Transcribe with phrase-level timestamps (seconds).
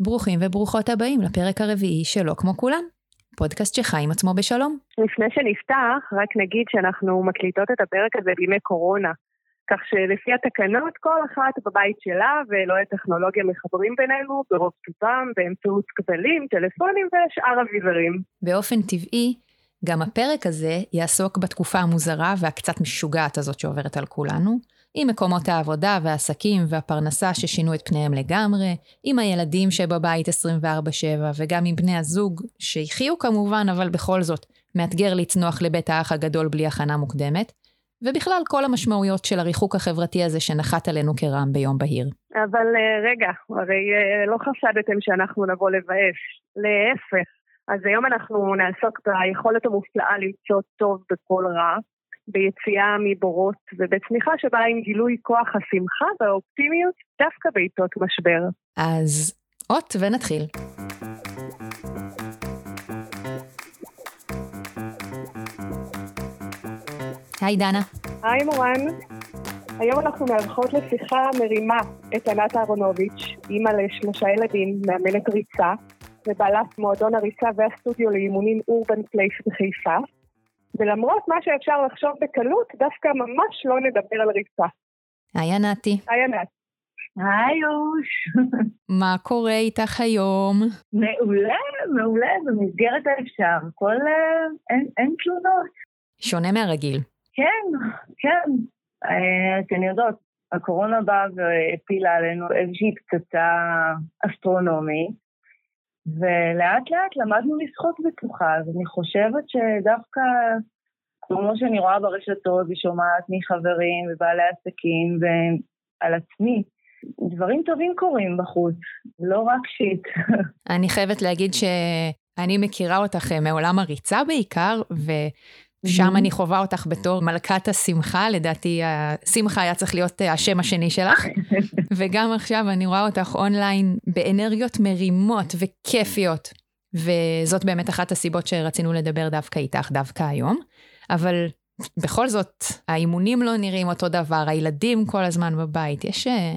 [0.00, 2.84] ברוכים וברוכות הבאים לפרק הרביעי שלו כמו כולם.
[3.36, 4.78] פודקאסט שחי עם עצמו בשלום.
[4.98, 9.12] לפני שנפתח, רק נגיד שאנחנו מקליטות את הפרק הזה בימי קורונה.
[9.70, 16.46] כך שלפי התקנות, כל אחת בבית שלה ואלוהי טכנולוגיה מחברים בינינו ברוב טובם, באמצעות כבלים,
[16.50, 18.14] טלפונים ושאר אביזרים.
[18.42, 19.34] באופן טבעי,
[19.84, 24.58] גם הפרק הזה יעסוק בתקופה המוזרה והקצת משוגעת הזאת שעוברת על כולנו,
[24.96, 28.72] עם מקומות העבודה והעסקים והפרנסה ששינו את פניהם לגמרי,
[29.04, 30.32] עם הילדים שבבית 24/7
[31.38, 36.66] וגם עם בני הזוג, שהחיו כמובן, אבל בכל זאת, מאתגר לצנוח לבית האח הגדול בלי
[36.66, 37.52] הכנה מוקדמת,
[38.04, 42.06] ובכלל כל המשמעויות של הריחוק החברתי הזה שנחת עלינו כרעם ביום בהיר.
[42.44, 43.30] אבל אה, רגע,
[43.60, 46.20] הרי אה, לא חשדתם שאנחנו נבוא לבאס,
[46.62, 47.28] להפך.
[47.68, 51.76] אז היום אנחנו נעסוק ביכולת המופלאה למצוא טוב בכל רע,
[52.28, 58.40] ביציאה מבורות ובצמיחה שבאה עם גילוי כוח השמחה והאופטימיות דווקא בעיתות משבר.
[58.76, 59.34] אז
[59.70, 60.42] אות ונתחיל.
[67.40, 67.80] היי דנה.
[68.22, 68.80] היי מורן.
[69.78, 71.76] היום אנחנו מארחות לשיחה מרימה
[72.16, 75.72] את ענת אהרונוביץ', אימא לשלושה ילדים, מאמנת ריצה,
[76.28, 79.96] ובעלת מועדון הריצה והסטודיו לאימונים Urban Place בחיפה.
[80.78, 84.66] ולמרות מה שאפשר לחשוב בקלות, דווקא ממש לא נדבר על ריצה.
[85.34, 85.96] היי ענתי.
[86.08, 86.48] היי ענת.
[87.16, 88.10] היי אוש.
[89.00, 90.56] מה קורה איתך היום?
[90.92, 91.56] מעולה,
[91.94, 93.68] מעולה, במסגרת האפשר.
[93.74, 93.92] כל...
[93.92, 95.70] אה, אין, אין תלונות.
[96.20, 97.00] שונה מהרגיל.
[97.32, 97.78] כן,
[98.18, 98.50] כן.
[99.04, 100.14] אה, אתן יודעות,
[100.52, 103.48] הקורונה באה והפילה עלינו איזושהי פצצה
[104.26, 105.23] אסטרונומית,
[106.06, 110.20] ולאט לאט למדנו לשחות בטוחה, אז אני חושבת שדווקא,
[111.22, 116.62] כמו שאני רואה ברשתות ושומעת מחברים ובעלי עסקים ועל עצמי,
[117.34, 118.74] דברים טובים קורים בחוץ,
[119.20, 120.02] לא רק שיט.
[120.76, 125.12] אני חייבת להגיד שאני מכירה אותך אה, מעולם הריצה בעיקר, ו...
[125.86, 130.90] שם אני חווה אותך בתור מלכת השמחה, לדעתי השמחה היה צריך להיות אה, השם השני
[130.90, 131.26] שלך.
[131.98, 136.48] וגם עכשיו אני רואה אותך אונליין באנרגיות מרימות וכיפיות.
[136.94, 140.56] וזאת באמת אחת הסיבות שרצינו לדבר דווקא איתך, דווקא היום.
[141.10, 141.34] אבל
[142.02, 146.54] בכל זאת, האימונים לא נראים אותו דבר, הילדים כל הזמן בבית, יש אה,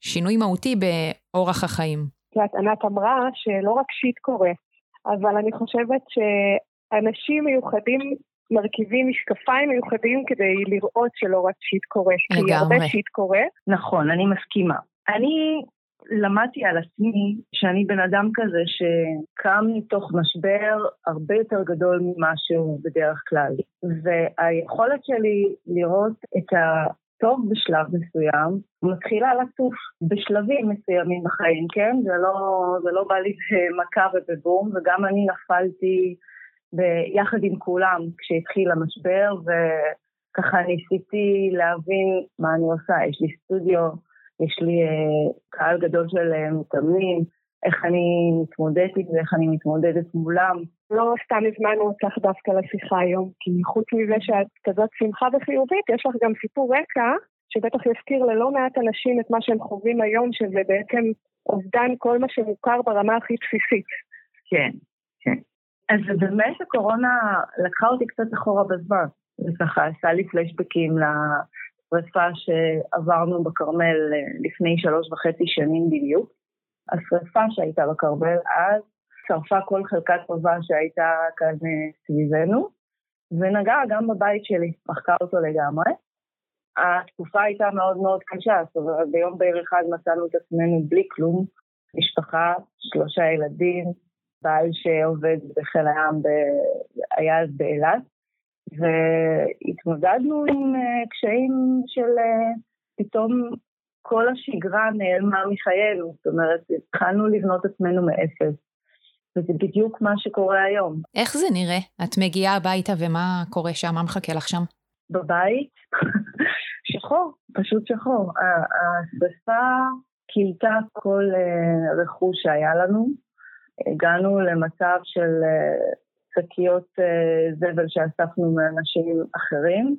[0.00, 1.98] שינוי מהותי באורח החיים.
[2.30, 4.52] את יודעת, ענת אמרה שלא רק שיט קורה,
[5.06, 8.00] אבל אני חושבת שאנשים מיוחדים
[8.52, 12.14] מרכיבים משקפיים מיוחדים כדי לראות שלא רק שיט קורה.
[12.30, 12.46] לגמרי.
[12.46, 13.42] כי הרבה שיט קורה.
[13.66, 14.76] נכון, אני מסכימה.
[15.08, 15.62] אני
[16.10, 22.80] למדתי על עצמי שאני בן אדם כזה שקם מתוך משבר הרבה יותר גדול ממה שהוא
[22.84, 23.52] בדרך כלל.
[24.02, 28.50] והיכולת שלי לראות את הטוב בשלב מסוים
[28.82, 31.96] מתחילה לצוף בשלבים מסוימים בחיים, כן?
[32.04, 36.16] זה לא, זה לא בא לי במכה ובבום, וגם אני נפלתי
[36.72, 42.94] ביחד עם כולם כשהתחיל המשבר, וככה ניסיתי להבין מה אני עושה.
[43.08, 43.88] יש לי סטודיו,
[44.44, 47.18] יש לי uh, קהל גדול של uh, מתאמנים,
[47.66, 50.56] איך אני מתמודדת עם זה, איך אני מתמודדת מולם.
[50.90, 56.06] לא סתם הזמנו אותך דווקא לשיחה היום, כי חוץ מזה שאת כזאת שמחה וחיובית, יש
[56.06, 57.08] לך גם סיפור רקע,
[57.48, 61.04] שבטח יזכיר ללא מעט אנשים את מה שהם חווים היום, שזה בעצם
[61.46, 63.90] אובדן כל מה שמוכר ברמה הכי בסיסית.
[64.50, 64.70] כן,
[65.20, 65.38] כן.
[65.90, 69.06] אז באמת הקורונה לקחה אותי קצת אחורה בזמן,
[69.40, 76.30] וככה עשה לי פלשבקים לשרפה שעברנו בכרמל אה, לפני שלוש וחצי שנים בדיוק.
[76.92, 78.82] השרפה שהייתה בכרמל אז
[79.28, 82.68] שרפה כל חלקה טובה שהייתה כאן אה, סביבנו,
[83.40, 85.92] ונגעה גם בבית שלי, מחקה אותו לגמרי.
[86.76, 91.44] התקופה הייתה מאוד מאוד קשה, זאת אומרת ביום בהיר אחד מצאנו את עצמנו בלי כלום,
[91.98, 93.84] משפחה, שלושה ילדים,
[94.42, 96.28] בעל שעובד בחיל הים, ב...
[97.16, 98.02] היה אז באילת,
[98.78, 102.60] והתמודדנו עם uh, קשיים של uh,
[102.98, 103.50] פתאום
[104.02, 108.54] כל השגרה נעלמה מחיינו, זאת אומרת, התחלנו לבנות עצמנו מאפס.
[109.38, 111.02] וזה בדיוק מה שקורה היום.
[111.14, 111.78] איך זה נראה?
[112.04, 113.94] את מגיעה הביתה ומה קורה שם?
[113.94, 114.62] מה מחכה לך שם?
[115.10, 115.70] בבית?
[116.92, 118.32] שחור, פשוט שחור.
[118.38, 119.62] השרפה
[120.28, 123.08] כילתה כל uh, רכוש שהיה לנו,
[123.86, 125.92] הגענו למצב של אה,
[126.34, 129.96] שקיות אה, זבל שאספנו מאנשים אחרים,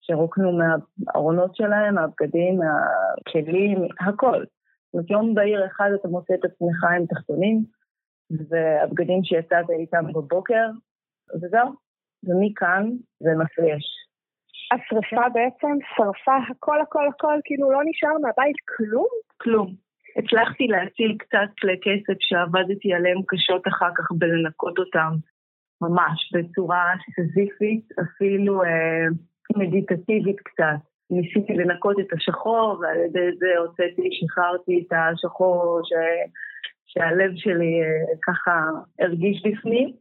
[0.00, 4.44] שרוקנו מהארונות שלהם, מהבגדים, מהכלים, הכל.
[4.44, 7.64] זאת אומרת, יום בהיר אחד אתה מוצא את עצמך עם תחתונים,
[8.48, 10.70] והבגדים שיצאת איתם בבוקר,
[11.34, 11.86] וזהו.
[12.24, 12.90] ומכאן
[13.20, 13.84] זה מפריש.
[14.72, 19.08] השרפה בעצם שרפה הכל הכל הכל, כאילו לא נשאר מהבית כלום?
[19.36, 19.85] כלום.
[20.18, 25.12] הצלחתי להציל קצת כלי כסף שעבדתי עליהם קשות אחר כך בלנקות אותם
[25.80, 26.84] ממש בצורה
[27.14, 29.06] סזיפית, אפילו אה,
[29.56, 30.80] מדיטטיבית קצת.
[31.10, 35.92] ניסיתי לנקות את השחור, ועל ידי זה הוצאתי, שחררתי את השחור ש...
[36.86, 38.52] שהלב שלי אה, ככה
[39.00, 39.92] הרגיש בפנים.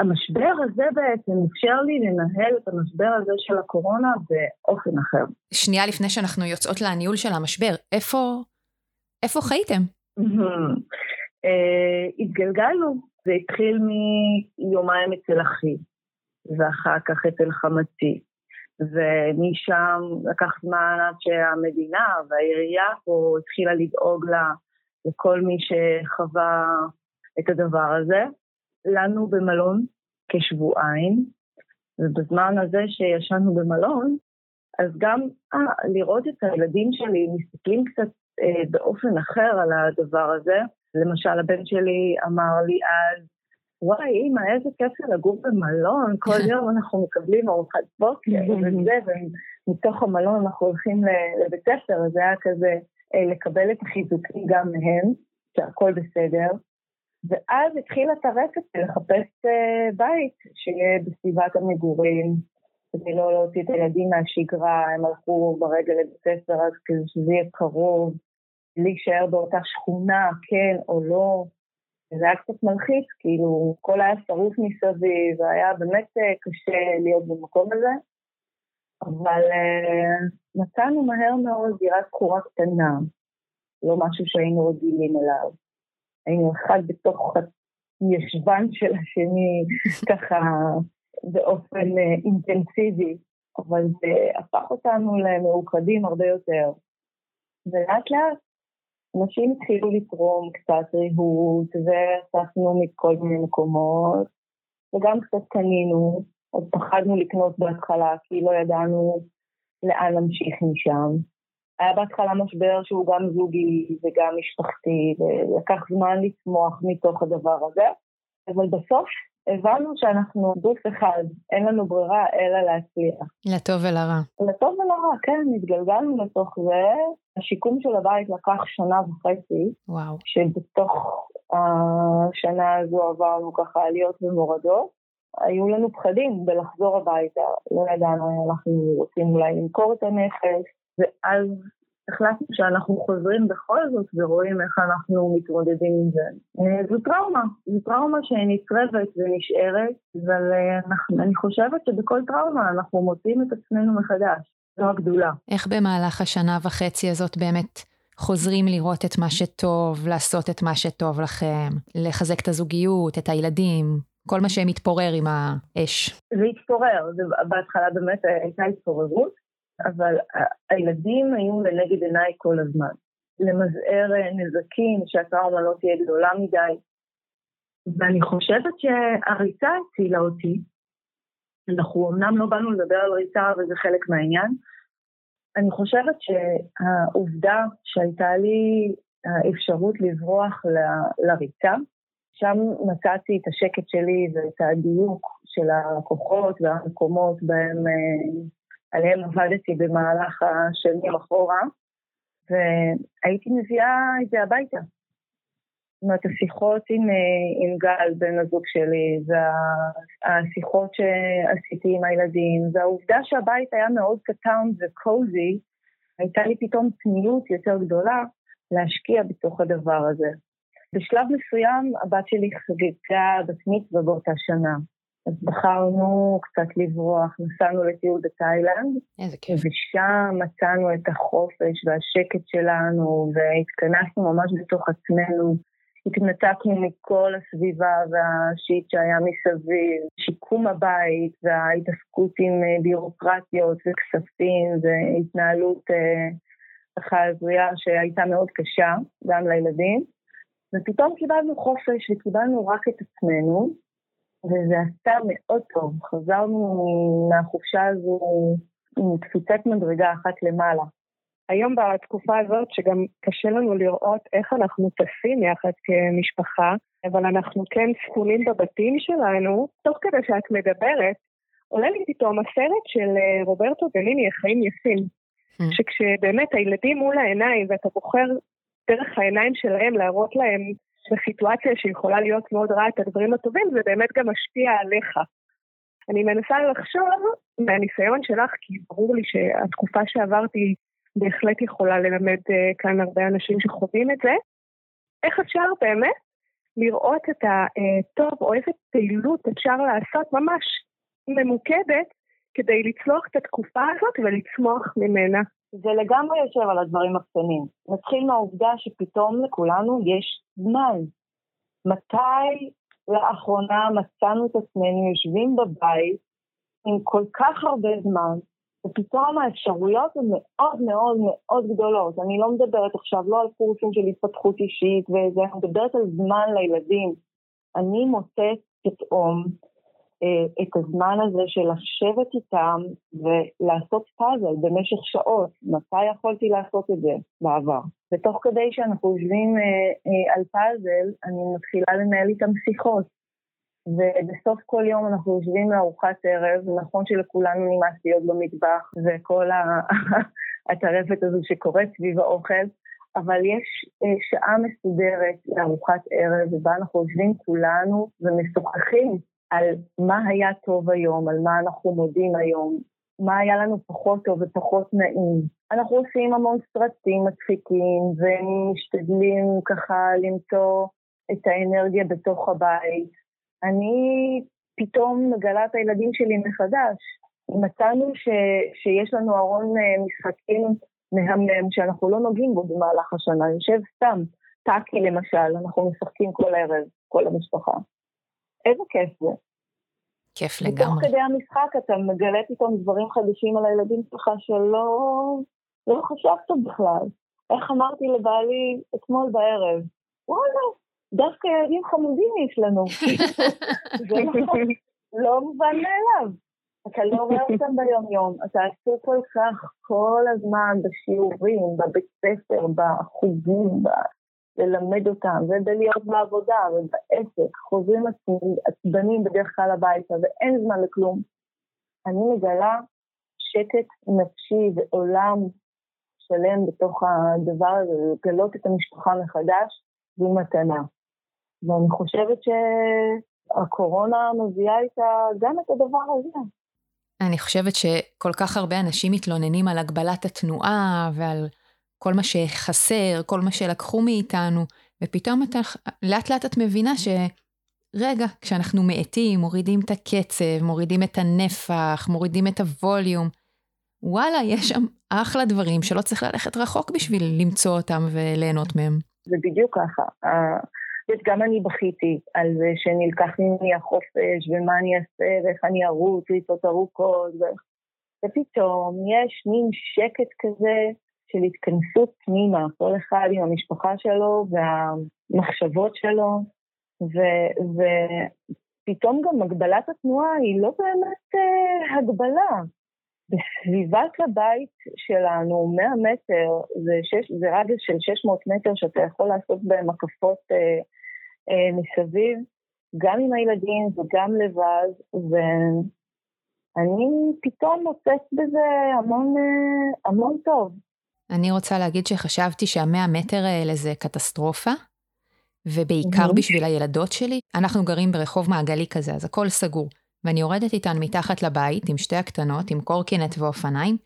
[0.00, 5.24] המשבר הזה בעצם אפשר לי לנהל את המשבר הזה של הקורונה באופן אחר.
[5.54, 8.42] שנייה לפני שאנחנו יוצאות לניהול של המשבר, איפה,
[9.22, 9.82] איפה חייתם?
[11.44, 13.78] אה, התגלגלנו, זה התחיל
[14.58, 15.76] מיומיים אצל אחי,
[16.58, 18.20] ואחר כך אצל חמתי.
[18.80, 20.00] ומשם
[20.30, 24.52] לקח זמן עד שהמדינה והעירייה פה התחילה לדאוג לה,
[25.04, 26.66] לכל מי שחווה
[27.40, 28.24] את הדבר הזה.
[28.86, 29.84] לנו במלון
[30.28, 31.24] כשבועיים,
[31.98, 34.16] ובזמן הזה שישנו במלון,
[34.78, 35.20] אז גם
[35.54, 38.08] אה, לראות את הילדים שלי מסתכלים קצת
[38.70, 40.58] באופן אחר על הדבר הזה.
[40.94, 43.26] למשל, הבן שלי אמר לי אז,
[43.82, 48.98] וואי, אימא, איזה כיף לגור במלון, כל יום אנחנו מקבלים ארוחת בוקר וזה,
[49.66, 51.02] ומתוך המלון אנחנו הולכים
[51.46, 52.74] לבית ספר, אז זה היה כזה
[53.14, 55.12] אה, לקבל את החיזוקים גם מהם,
[55.56, 56.50] שהכל בסדר.
[57.28, 62.34] ואז התחילה טרפת לחפש אה, בית שיהיה בסביבת המגורים,
[62.92, 67.44] כדי לא להוציא את הילדים מהשגרה, הם הלכו ברגל לבית ספר, אז כדי שזה יהיה
[67.52, 68.14] קרוב,
[68.78, 71.44] להישאר באותה שכונה, כן או לא.
[72.18, 77.72] זה היה קצת מלחיץ, כאילו, הכל היה שרוף מסביב, והיה באמת אה, קשה להיות במקום
[77.72, 77.94] הזה.
[79.02, 82.98] אבל uh, מצאנו מהר מאוד דירת קורה קטנה,
[83.82, 85.50] לא משהו שהיינו רגילים אליו.
[86.26, 87.34] היינו אחד בתוך
[88.12, 89.64] ישבן של השני,
[90.10, 90.40] ככה
[91.22, 93.18] באופן uh, אינטנסיבי,
[93.58, 96.72] אבל זה הפך אותנו למאוחדים הרבה יותר.
[97.66, 98.38] ולאט לאט
[99.16, 104.26] אנשים התחילו לתרום קצת ריהוט, ואספנו מכל מיני מקומות,
[104.94, 109.20] וגם קצת קנינו, עוד פחדנו לקנות בהתחלה, כי לא ידענו
[109.82, 111.10] לאן להמשיך משם.
[111.80, 117.86] היה בהתחלה משבר שהוא גם זוגי וגם משפחתי, ולקח זמן לצמוח מתוך הדבר הזה,
[118.48, 119.08] אבל בסוף
[119.54, 123.28] הבנו שאנחנו גוף אחד, אין לנו ברירה אלא להצליח.
[123.46, 124.20] לטוב ולרע.
[124.48, 126.84] לטוב ולרע, כן, התגלגלנו לתוך זה.
[127.38, 129.72] השיקום של הבית לקח שנה וחצי.
[129.88, 130.16] וואו.
[130.24, 134.98] שבתוך השנה הזו עברנו ככה עליות ומורדות.
[135.40, 137.40] היו לנו פחדים בלחזור הביתה,
[137.70, 140.64] לא ידענו, אנחנו רוצים אולי למכור את הנכס,
[140.98, 141.48] ואז
[142.08, 146.26] החלטנו שאנחנו חוזרים בכל זאת ורואים איך אנחנו מתמודדים עם זה.
[146.60, 150.78] אה, זו טראומה, זו טראומה שנצרבת ונשארת, אבל אה,
[151.24, 154.40] אני חושבת שבכל טראומה אנחנו מוצאים את עצמנו מחדש.
[154.78, 155.30] זו הגדולה.
[155.50, 157.80] איך במהלך השנה וחצי הזאת באמת
[158.18, 163.84] חוזרים לראות את מה שטוב, לעשות את מה שטוב לכם, לחזק את הזוגיות, את הילדים,
[164.28, 166.20] כל מה שמתפורר עם האש?
[166.34, 167.10] זה התפורר,
[167.48, 169.47] בהתחלה באמת הייתה התפוררות.
[169.84, 170.14] אבל
[170.70, 172.94] הילדים היו לנגד עיניי כל הזמן.
[173.40, 176.80] למזער אה, נזקים, שהטראומה לא תהיה גדולה מדי.
[177.98, 180.60] ואני חושבת שהריצה הצילה אותי.
[181.68, 184.50] אנחנו אמנם לא באנו לדבר על ריצה, אבל זה חלק מהעניין.
[185.56, 190.76] אני חושבת שהעובדה שהייתה לי האפשרות לברוח ל,
[191.26, 191.74] לריצה,
[192.32, 198.42] שם מצאתי את השקט שלי ואת הדיוק של הכוחות והמקומות בהם אה,
[198.92, 201.60] עליהם עבדתי במהלך השנים אחורה,
[202.50, 204.78] והייתי מביאה את זה הביתה.
[206.00, 213.18] זאת אומרת, השיחות עם, אה, עם גל, בן הזוג שלי, והשיחות שעשיתי עם הילדים, והעובדה
[213.22, 215.58] שהבית היה מאוד קטן וקוזי,
[216.18, 218.24] הייתה לי פתאום פניות יותר גדולה
[218.70, 220.30] להשקיע בתוך הדבר הזה.
[220.94, 224.76] בשלב מסוים הבת שלי חגגה בת מצווה באותה שנה.
[225.26, 228.98] אז בחרנו קצת לברוח, נסענו לטיול בתאילנד.
[229.18, 229.60] איזה כיף.
[229.60, 235.56] ושם מצאנו את החופש והשקט שלנו, והתכנסנו ממש בתוך עצמנו.
[236.06, 246.28] התנתקנו מכל הסביבה והשיט שהיה מסביב, שיקום הבית וההתעסקות עם אה, ביורוקרטיות וכספים והתנהלות אה,
[246.98, 248.94] ככה הזויה שהייתה מאוד קשה,
[249.26, 250.04] גם לילדים.
[250.74, 253.70] ופתאום קיבלנו חופש וקיבלנו רק את עצמנו,
[254.44, 255.92] וזה עשה מאוד טוב.
[256.04, 258.20] חזרנו מהחופשה הזו
[258.98, 260.82] עם קפיצת מדרגה אחת למעלה.
[261.48, 267.90] היום בתקופה הזאת, שגם קשה לנו לראות איך אנחנו טסים יחד כמשפחה, אבל אנחנו כן
[268.06, 271.16] ספונים בבתים שלנו, תוך כדי שאת מדברת,
[271.68, 274.98] עולה לי פתאום הסרט של אה, רוברטו בניני, החיים יפים.
[274.98, 275.64] Mm.
[275.70, 278.26] שכשבאמת הילדים מול העיניים ואתה בוחר
[278.90, 280.62] דרך העיניים שלהם, להראות להם
[281.12, 285.16] בסיטואציה שיכולה להיות מאוד רעה את הדברים הטובים, זה באמת גם משפיע עליך.
[286.10, 287.08] אני מנסה לחשוב
[287.58, 290.74] מהניסיון שלך, כי ברור לי שהתקופה שעברתי
[291.16, 294.32] בהחלט יכולה ללמד uh, כאן הרבה אנשים שחווים את זה.
[295.22, 296.20] איך אפשר באמת
[296.76, 300.64] לראות את הטוב או איזה פעילות אפשר לעשות ממש
[301.28, 302.08] ממוקדת
[302.54, 305.40] כדי לצלוח את התקופה הזאת ולצמוח ממנה.
[305.72, 307.64] זה לגמרי יושב על הדברים הקטנים.
[307.88, 310.98] נתחיל מהעובדה שפתאום לכולנו יש זמן.
[311.84, 312.70] מתי
[313.08, 316.16] לאחרונה מצאנו את עצמנו יושבים בבית
[316.86, 318.38] עם כל כך הרבה זמן,
[318.86, 322.18] ופתאום האפשרויות הן מאוד מאוד מאוד גדולות.
[322.18, 326.46] אני לא מדברת עכשיו לא על קורסים של התפתחות אישית וזה, אני מדברת על זמן
[326.54, 327.14] לילדים.
[327.76, 329.44] אני מוצאת פתאום
[330.62, 332.80] את הזמן הזה של לשבת איתם
[333.12, 335.50] ולעשות פאזל במשך שעות.
[335.62, 337.80] מתי יכולתי לעשות את זה בעבר?
[338.12, 339.62] ותוך כדי שאנחנו יושבים אה,
[340.06, 343.06] אה, על פאזל, אני מתחילה לנהל איתם שיחות.
[343.88, 349.48] ובסוף כל יום אנחנו יושבים לארוחת ערב, נכון שלכולנו נמאס להיות במטבח וכל
[350.70, 352.64] הטרפת הזו שקורית סביב האוכל,
[353.16, 353.66] אבל יש
[354.30, 359.18] שעה מסודרת לארוחת ערב, ובה אנחנו יושבים כולנו ומשוחחים
[359.50, 359.64] על
[359.98, 362.78] מה היה טוב היום, על מה אנחנו מודים היום,
[363.18, 365.42] מה היה לנו פחות טוב ופחות נעים.
[365.72, 370.86] אנחנו עושים המון סרטים מצחיקים ומשתדלים ככה למצוא
[371.32, 373.10] את האנרגיה בתוך הבית.
[373.62, 374.42] אני
[374.76, 376.98] פתאום מגלה את הילדים שלי מחדש.
[377.48, 378.28] מצאנו ש,
[378.82, 380.62] שיש לנו ארון אה, משחקים
[381.12, 384.22] מהמם שאנחנו לא נוגעים בו במהלך השנה, יושב סתם.
[384.62, 387.72] טאקי למשל, אנחנו משחקים כל ערב, כל המשפחה.
[388.64, 389.30] איזה כיף זה.
[390.34, 390.98] כיף לגמרי.
[390.98, 395.38] ותוך כדי המשחק אתה מגלה פתאום דברים חדשים על הילדים שלך שלא
[395.86, 397.06] לא חשבת בכלל.
[397.50, 399.82] איך אמרתי לבעלי אתמול בערב,
[400.28, 400.64] וואלה,
[401.12, 402.84] דווקא ילדים חמודים יש לנו.
[404.08, 404.52] זה לא,
[405.12, 406.32] לא מובן מאליו.
[406.86, 413.82] אתה לא רואה אותם ביום-יום, אתה עסוק כל כך כל הזמן בשיעורים, בבית ספר, בחוגים,
[414.58, 418.04] ללמד אותם, ובלהיות בעבודה ובעסק, חוזרים
[418.66, 421.20] עצבנים בדרך כלל הביתה ואין זמן לכלום.
[422.06, 422.80] אני מגלה
[423.38, 425.38] שקט נפשי ועולם
[426.18, 429.84] שלם בתוך הדבר הזה, לגלות את המשפחה מחדש,
[430.16, 430.82] זו מתנה.
[431.62, 436.38] ואני חושבת שהקורונה מביאה איתה גם את הדבר הזה.
[437.20, 441.48] אני חושבת שכל כך הרבה אנשים מתלוננים על הגבלת התנועה ועל
[441.98, 444.64] כל מה שחסר, כל מה שלקחו מאיתנו,
[445.04, 445.58] ופתאום אתה,
[446.02, 452.60] לאט לאט את מבינה שרגע, כשאנחנו מאטים, מורידים את הקצב, מורידים את הנפח, מורידים את
[452.60, 453.28] הווליום,
[454.02, 458.98] וואלה, יש שם אחלה דברים שלא צריך ללכת רחוק בשביל למצוא אותם וליהנות מהם.
[459.28, 460.02] זה בדיוק ככה.
[461.26, 466.64] גם אני בכיתי על זה שנלקח ממני החופש, ומה אני אעשה, ואיך אני ארוץ ריצות
[466.64, 467.44] ארוכות, ו...
[468.24, 470.76] ופתאום יש מין שקט כזה
[471.32, 476.42] של התכנסות פנימה, כל אחד עם המשפחה שלו והמחשבות שלו,
[477.76, 482.62] ופתאום גם הגבלת התנועה היא לא באמת uh, הגבלה.
[483.30, 489.58] בסביבת הבית שלנו, 100 מטר, זה, שש, זה רדיוס של 600 מטר שאתה יכול לעשות
[489.62, 490.82] בהם הקפות uh,
[491.50, 492.38] uh, מסביב,
[492.98, 494.90] גם עם הילדים וגם לבד,
[495.30, 497.08] ואני
[497.42, 498.66] פתאום מוצאת בזה
[498.98, 500.72] המון, uh, המון טוב.
[501.30, 504.70] אני רוצה להגיד שחשבתי שהמאה מטר האלה זה קטסטרופה,
[505.66, 507.40] ובעיקר בשביל הילדות שלי.
[507.54, 509.88] אנחנו גרים ברחוב מעגלי כזה, אז הכל סגור.
[510.24, 513.96] ואני יורדת איתן מתחת לבית עם שתי הקטנות, עם קורקינט ואופניים,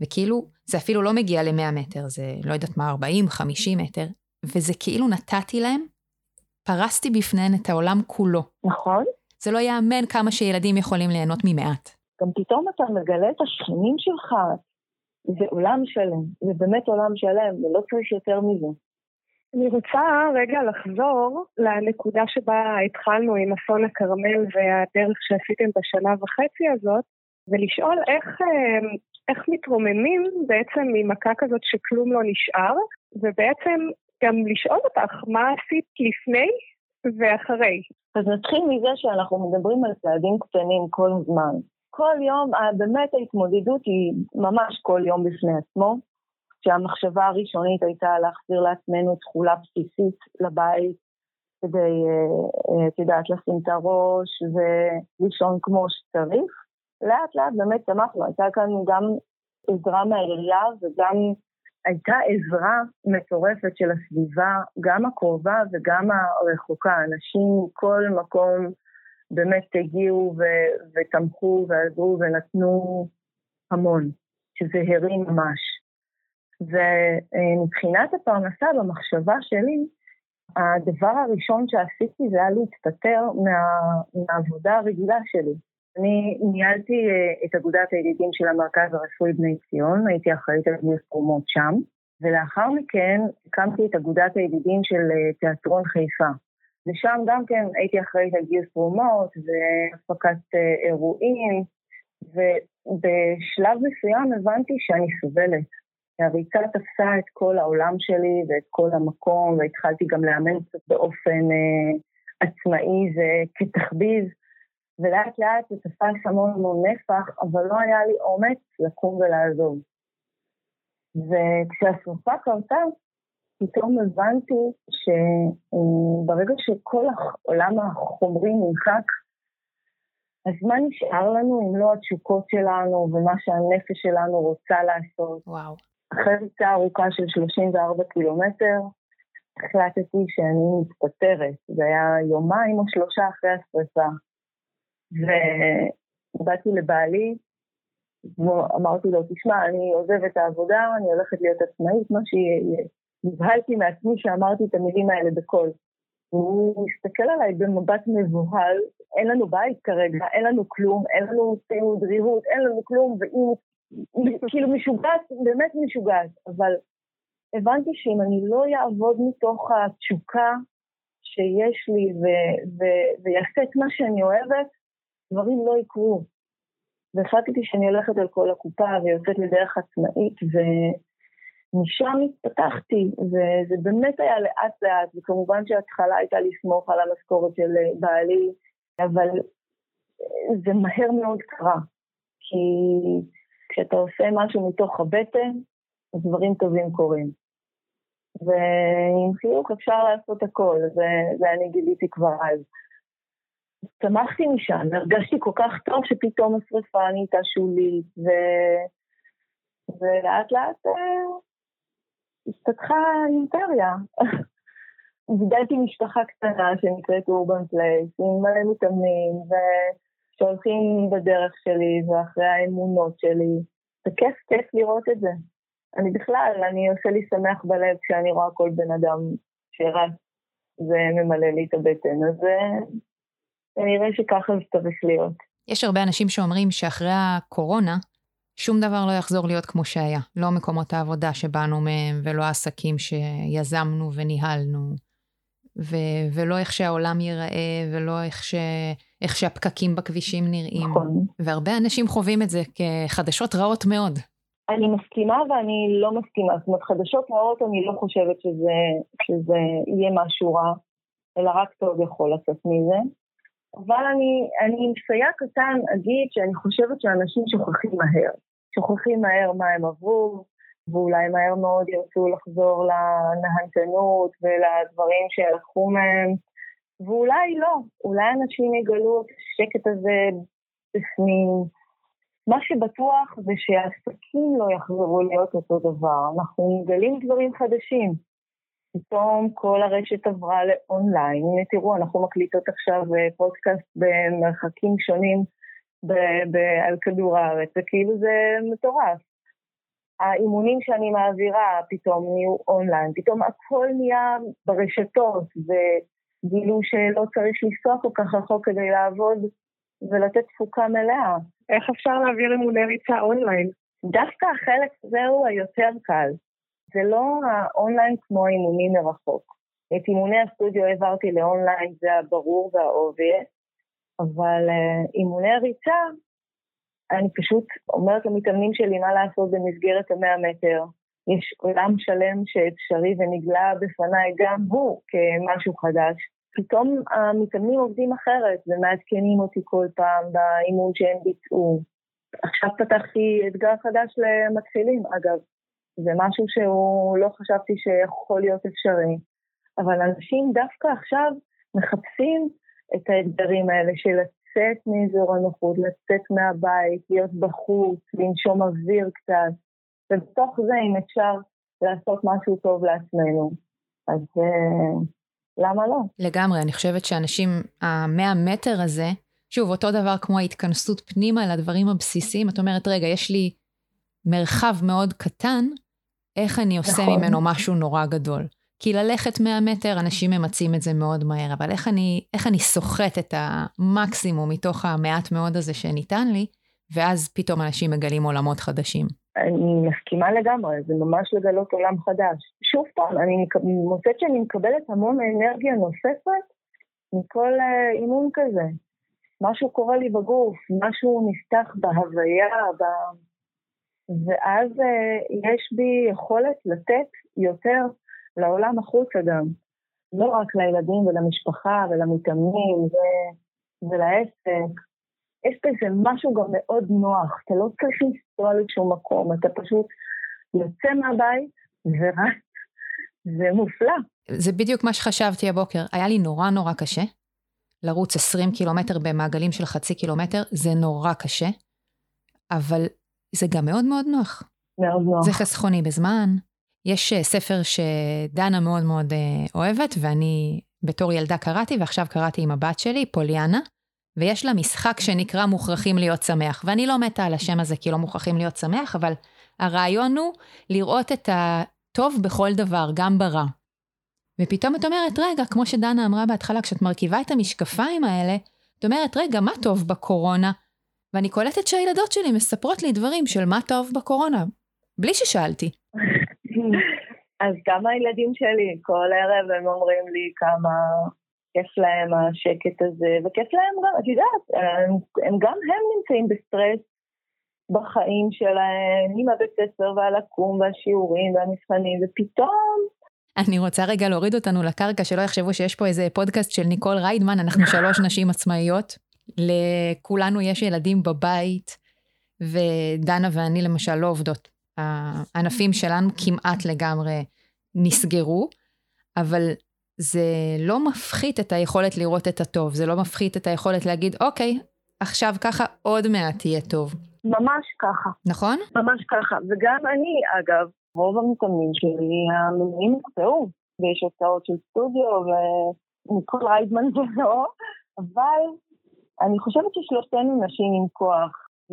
[0.00, 4.06] וכאילו, זה אפילו לא מגיע ל-100 מטר, זה לא יודעת מה, 40, 50 מטר,
[4.44, 5.80] וזה כאילו נתתי להם,
[6.66, 8.42] פרסתי בפניהן את העולם כולו.
[8.64, 9.04] נכון.
[9.42, 11.90] זה לא יאמן כמה שילדים יכולים ליהנות ממעט.
[12.22, 14.32] גם פתאום אתה מגלה את השכנים שלך,
[15.38, 18.66] זה עולם שלם, זה באמת עולם שלם, ולא צריך יותר מזה.
[19.54, 20.00] אני רוצה
[20.34, 27.04] רגע לחזור לנקודה שבה התחלנו עם אסון הכרמל והדרך שעשיתם בשנה וחצי הזאת,
[27.48, 28.88] ולשאול איך, אה,
[29.28, 32.74] איך מתרוממים בעצם ממכה כזאת שכלום לא נשאר,
[33.16, 33.78] ובעצם
[34.24, 36.50] גם לשאול אותך מה עשית לפני
[37.18, 37.82] ואחרי.
[38.14, 41.54] אז נתחיל מזה שאנחנו מדברים על צעדים קטנים כל זמן.
[41.90, 45.96] כל יום, באמת ההתמודדות היא ממש כל יום בפני עצמו,
[46.64, 50.96] שהמחשבה הראשונית הייתה להחזיר לעצמנו תכולה בסיסית לבית,
[51.60, 56.52] כדי, אה, את יודעת, לשים את הראש ולישון כמו שצריך.
[57.02, 59.04] לאט לאט באמת צמחנו, הייתה כאן גם
[59.68, 61.16] עזרה מהעירייה וגם
[61.86, 66.96] הייתה עזרה מטורפת של הסביבה, גם הקרובה וגם הרחוקה.
[67.04, 68.72] אנשים מכל מקום
[69.30, 73.06] באמת הגיעו ו- ותמכו ועזרו ונתנו
[73.70, 74.10] המון,
[74.54, 75.60] שזה הרים ממש.
[76.60, 79.86] ומבחינת הפרנסה, במחשבה שלי,
[80.56, 83.60] הדבר הראשון שעשיתי זה היה להסתתר מה,
[84.14, 85.54] מהעבודה הרגילה שלי.
[85.98, 91.00] אני ניהלתי אה, את אגודת הידידים של המרכז הרפואי בני ציון, הייתי אחראית על גיוס
[91.10, 91.74] תרומות שם,
[92.20, 96.30] ולאחר מכן הקמתי את אגודת הידידים של אה, תיאטרון חיפה.
[96.88, 101.64] ושם גם כן הייתי אחראית על גיוס תרומות והפקת אה, אירועים,
[102.22, 105.68] ובשלב מסוים הבנתי שאני סובלת.
[106.20, 111.90] הריצה תפסה את כל העולם שלי ואת כל המקום, והתחלתי גם לאמן קצת באופן אה,
[112.40, 114.24] עצמאי וכתחביב,
[114.98, 119.78] ולאט לאט זה תפס המון המון נפח, אבל לא היה לי אומץ לקום ולעזוב.
[121.16, 122.82] וכשהשרפה קרתה,
[123.60, 127.06] פתאום הבנתי שברגע שכל
[127.42, 129.06] עולם החומרי נמחק,
[130.46, 135.42] אז מה נשאר לנו אם לא התשוקות שלנו ומה שהנפש שלנו רוצה לעשות?
[135.46, 135.74] וואו.
[136.12, 138.80] אחרי ריצה ארוכה של 34 קילומטר,
[139.56, 141.54] החלטתי שאני מתפטרת.
[141.68, 144.08] זה היה יומיים או שלושה אחרי השרפה.
[146.34, 147.36] ובאתי לבעלי,
[148.38, 152.84] ואמרתי לו, תשמע, אני עוזבת את העבודה, אני הולכת להיות עצמאית, מה שיהיה.
[153.24, 155.70] נבהלתי מעצמי שאמרתי את המילים האלה בקול.
[156.32, 158.76] והוא מסתכל עליי במבט מבוהל,
[159.16, 164.38] אין לנו בית כרגע, אין לנו כלום, אין לנו ציוד ריהוט, אין לנו כלום, והיא
[164.48, 166.72] כאילו משוגעת, באמת משוגעת, אבל
[167.54, 170.54] הבנתי שאם אני לא אעבוד מתוך התשוקה
[171.22, 172.12] שיש לי
[173.22, 174.70] ויעשה את מה שאני אוהבת,
[175.32, 176.24] דברים לא יקרו.
[177.14, 180.34] והחלטתי שאני הולכת על כל הקופה ויוצאת לדרך עצמאית,
[181.74, 188.52] ומשם התפתחתי, וזה באמת היה לאט לאט, וכמובן שההתחלה הייתה לסמוך על המשכורת של בעלי,
[188.98, 189.28] אבל
[190.64, 191.76] זה מהר מאוד קרה,
[192.38, 192.56] כי
[193.68, 195.52] כשאתה עושה משהו מתוך הבטן,
[196.14, 197.30] אז דברים טובים קורים.
[198.46, 201.06] ועם חיוך אפשר לעשות הכל, זה,
[201.38, 202.60] זה אני גיליתי כבר אז.
[204.02, 208.28] צמחתי משם, הרגשתי כל כך טוב שפתאום השרפה נהייתה שולית, ו...
[210.00, 210.76] ולאט לאט
[212.46, 212.94] אה, התפתחה
[213.28, 213.94] אימפריה.
[215.38, 219.54] גידלתי משפחה קטנה שנקראת Urban Place, עם מלא מתאמנים, ו...
[220.40, 223.54] שהולכים בדרך שלי ואחרי האמונות שלי.
[224.04, 225.32] זה כיף, כיף לראות את זה.
[225.96, 229.20] אני בכלל, אני עושה לי שמח בלב כשאני רואה כל בן אדם
[229.72, 230.12] שרץ,
[230.88, 232.38] זה ממלא לי את הבטן, אז
[233.74, 235.36] כנראה שככה זה צריך להיות.
[235.68, 237.96] יש הרבה אנשים שאומרים שאחרי הקורונה,
[238.64, 240.20] שום דבר לא יחזור להיות כמו שהיה.
[240.36, 244.82] לא מקומות העבודה שבאנו מהם, ולא העסקים שיזמנו וניהלנו,
[245.88, 248.54] ו- ולא איך שהעולם ייראה, ולא איך ש...
[249.22, 250.90] איך שהפקקים בכבישים נראים.
[250.90, 251.08] נכון.
[251.38, 254.14] והרבה אנשים חווים את זה כחדשות רעות מאוד.
[254.72, 256.52] אני מסכימה ואני לא מסכימה.
[256.58, 258.78] זאת אומרת, חדשות רעות אני לא חושבת שזה,
[259.22, 260.72] שזה יהיה משהו רע,
[261.38, 263.00] אלא רק טוב יכול לצאת מזה.
[263.76, 264.32] אבל אני,
[264.64, 268.34] אני עם סייע קטן אגיד שאני חושבת שאנשים שוכחים מהר.
[268.74, 270.44] שוכחים מהר מה הם עברו,
[270.88, 276.34] ואולי מהר מאוד ירצו לחזור לנהנתנות ולדברים שלקחו מהם.
[277.00, 280.18] ואולי לא, אולי אנשים יגלו את השקט הזה
[280.94, 281.48] בפנים.
[282.46, 288.12] מה שבטוח זה שהעסקים לא יחזרו להיות אותו דבר, אנחנו מגלים דברים חדשים.
[288.92, 291.42] פתאום כל הרשת עברה לאונליין.
[291.42, 295.38] הנה תראו, אנחנו מקליטות עכשיו אה, פודקאסט במרחקים שונים
[296.88, 299.20] על כדור הארץ, וכאילו זה מטורף.
[300.20, 304.36] האימונים שאני מעבירה פתאום נהיו אונליין, פתאום הכל נהיה
[304.66, 306.00] ברשתות, ו-
[306.44, 309.38] גילו שלא צריך לנסוע כל כך רחוק כדי לעבוד
[310.10, 311.36] ולתת תפוקה מלאה.
[311.68, 313.70] איך אפשר להעביר אימוני ריצה אונליין?
[314.04, 316.30] דווקא החלק הזה הוא היותר קל.
[316.94, 319.44] זה לא האונליין כמו האימונים מרחוק.
[319.96, 323.48] את אימוני הסטודיו העברתי לאונליין, זה הברור וה obvious,
[324.20, 326.00] אבל uh, אימוני הריצה,
[327.12, 330.84] אני פשוט אומרת למתאמנים שלי מה לעשות במסגרת המאה מטר.
[331.32, 336.16] יש עולם שלם שאפשרי ונגלה בפניי גם הוא כמשהו חדש.
[336.56, 341.80] פתאום המתאמנים עובדים אחרת ומעדכנים אותי כל פעם באימון שהם ביצעו.
[342.42, 345.38] עכשיו פתחתי אתגר חדש למתחילים, אגב.
[345.96, 349.16] זה משהו שהוא לא חשבתי שיכול להיות אפשרי.
[349.78, 351.30] אבל אנשים דווקא עכשיו
[351.74, 352.48] מחפשים
[352.94, 359.52] את האתגרים האלה של לצאת מאזור הנוחות, לצאת מהבית, להיות בחוץ, לנשום אוויר קצת.
[360.12, 361.34] ובתוך זה, אם אפשר
[361.82, 363.50] לעשות משהו טוב לעצמנו.
[364.08, 365.04] אז uh,
[365.58, 365.98] למה לא?
[366.18, 367.48] לגמרי, אני חושבת שאנשים,
[367.80, 369.08] המאה מטר הזה,
[369.50, 373.50] שוב, אותו דבר כמו ההתכנסות פנימה לדברים הבסיסיים, את אומרת, רגע, יש לי
[374.24, 375.64] מרחב מאוד קטן,
[376.36, 377.18] איך אני עושה נכון.
[377.18, 378.46] ממנו משהו נורא גדול.
[378.82, 382.58] כי ללכת 100 מטר, אנשים ממצים את זה מאוד מהר, אבל איך אני, איך אני
[382.58, 386.46] סוחט את המקסימום מתוך המעט מאוד הזה שניתן לי,
[386.94, 389.06] ואז פתאום אנשים מגלים עולמות חדשים.
[389.36, 392.38] אני מסכימה לגמרי, זה ממש לגלות עולם חדש.
[392.62, 393.46] שוב פעם, אני
[393.88, 396.44] מוצאת שאני מקבלת המון אנרגיה נוספת
[397.12, 398.66] מכל אה, אימון כזה.
[399.40, 402.82] משהו קורה לי בגוף, משהו נפתח בהוויה, ב...
[404.26, 405.16] ואז אה,
[405.52, 407.82] יש בי יכולת לתת יותר
[408.36, 409.44] לעולם החוצה גם.
[410.12, 412.96] לא רק לילדים ולמשפחה ולמתאמנים ו...
[413.82, 414.80] ולעסק.
[415.46, 419.86] יש בזה משהו גם מאוד נוח, אתה לא צריך לנסוע לשום מקום, אתה פשוט
[420.54, 421.50] יוצא מהבית
[421.86, 422.42] ורץ,
[423.24, 423.94] זה מופלא.
[424.30, 425.84] זה בדיוק מה שחשבתי הבוקר.
[425.92, 427.02] היה לי נורא נורא קשה
[427.82, 431.48] לרוץ 20 קילומטר במעגלים של חצי קילומטר, זה נורא קשה,
[432.50, 432.82] אבל
[433.34, 434.42] זה גם מאוד מאוד נוח.
[434.78, 435.24] מאוד נוח.
[435.24, 436.28] זה חסכוני בזמן.
[436.84, 439.18] יש אה, ספר שדנה מאוד מאוד אה,
[439.54, 443.60] אוהבת, ואני בתור ילדה קראתי, ועכשיו קראתי עם הבת שלי, פוליאנה,
[444.16, 446.62] ויש לה משחק שנקרא מוכרחים להיות שמח.
[446.66, 449.12] ואני לא מתה על השם הזה כי לא מוכרחים להיות שמח, אבל
[449.58, 450.32] הרעיון הוא
[450.70, 453.44] לראות את הטוב בכל דבר, גם ברע.
[454.40, 458.36] ופתאום את אומרת, רגע, כמו שדנה אמרה בהתחלה, כשאת מרכיבה את המשקפיים האלה,
[458.78, 460.52] את אומרת, רגע, מה טוב בקורונה?
[461.14, 464.44] ואני קולטת שהילדות שלי מספרות לי דברים של מה טוב בקורונה,
[464.98, 465.70] בלי ששאלתי.
[467.44, 470.74] אז גם הילדים שלי, כל ערב הם אומרים לי כמה
[471.52, 474.92] כיף להם השקט הזה, וכיף להם גם, את יודעת, הם,
[475.26, 476.82] הם גם הם נמצאים בסטרס
[477.74, 482.78] בחיים שלהם, עם הבית ספר והלקום והשיעורים והמבחנים, ופתאום...
[483.38, 487.38] אני רוצה רגע להוריד אותנו לקרקע, שלא יחשבו שיש פה איזה פודקאסט של ניקול ריידמן,
[487.40, 488.98] אנחנו שלוש נשים עצמאיות,
[489.38, 491.76] לכולנו יש ילדים בבית,
[492.40, 494.59] ודנה ואני למשל לא עובדות.
[494.78, 497.24] הענפים שלנו כמעט לגמרי
[497.74, 498.48] נסגרו,
[499.16, 499.42] אבל
[500.00, 504.58] זה לא מפחית את היכולת לראות את הטוב, זה לא מפחית את היכולת להגיד, אוקיי,
[505.00, 506.94] עכשיו ככה עוד מעט יהיה טוב.
[507.24, 508.10] ממש ככה.
[508.26, 508.58] נכון?
[508.76, 513.48] ממש ככה, וגם אני, אגב, רוב המתאמנים שלי, המנויים נקטעו,
[513.80, 515.12] ויש הוצאות של סטודיו,
[516.08, 517.46] ומכל ריידמן ולא,
[517.98, 518.42] אבל
[519.20, 521.32] אני חושבת ששלושתנו נשים עם כוח.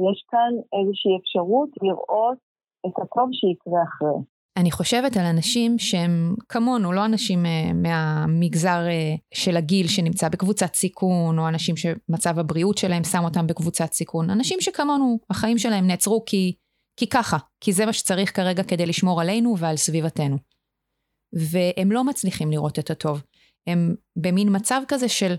[0.09, 2.37] יש כאן איזושהי אפשרות לראות
[2.85, 4.23] את הטוב שיקרה אחרי.
[4.57, 10.75] אני חושבת על אנשים שהם כמונו, לא אנשים uh, מהמגזר uh, של הגיל שנמצא בקבוצת
[10.75, 14.29] סיכון, או אנשים שמצב הבריאות שלהם שם אותם בקבוצת סיכון.
[14.29, 16.53] אנשים שכמונו, החיים שלהם נעצרו כי,
[16.99, 20.37] כי ככה, כי זה מה שצריך כרגע כדי לשמור עלינו ועל סביבתנו.
[21.33, 23.21] והם לא מצליחים לראות את הטוב.
[23.67, 25.35] הם במין מצב כזה של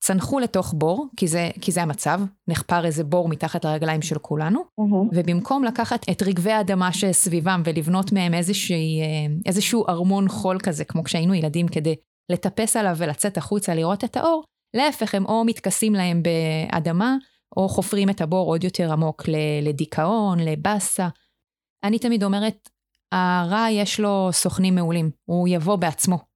[0.00, 4.60] צנחו לתוך בור, כי זה, כי זה המצב, נחפר איזה בור מתחת לרגליים של כולנו,
[4.60, 5.08] mm-hmm.
[5.12, 11.04] ובמקום לקחת את רגבי האדמה שסביבם ולבנות מהם איזושהי, אה, איזשהו ארמון חול כזה, כמו
[11.04, 11.94] כשהיינו ילדים, כדי
[12.32, 14.44] לטפס עליו ולצאת החוצה לראות את האור,
[14.76, 17.16] להפך, הם או מתכסים להם באדמה,
[17.56, 19.24] או חופרים את הבור עוד יותר עמוק
[19.62, 21.08] לדיכאון, לבאסה.
[21.84, 22.68] אני תמיד אומרת,
[23.12, 26.27] הרע יש לו סוכנים מעולים, הוא יבוא בעצמו.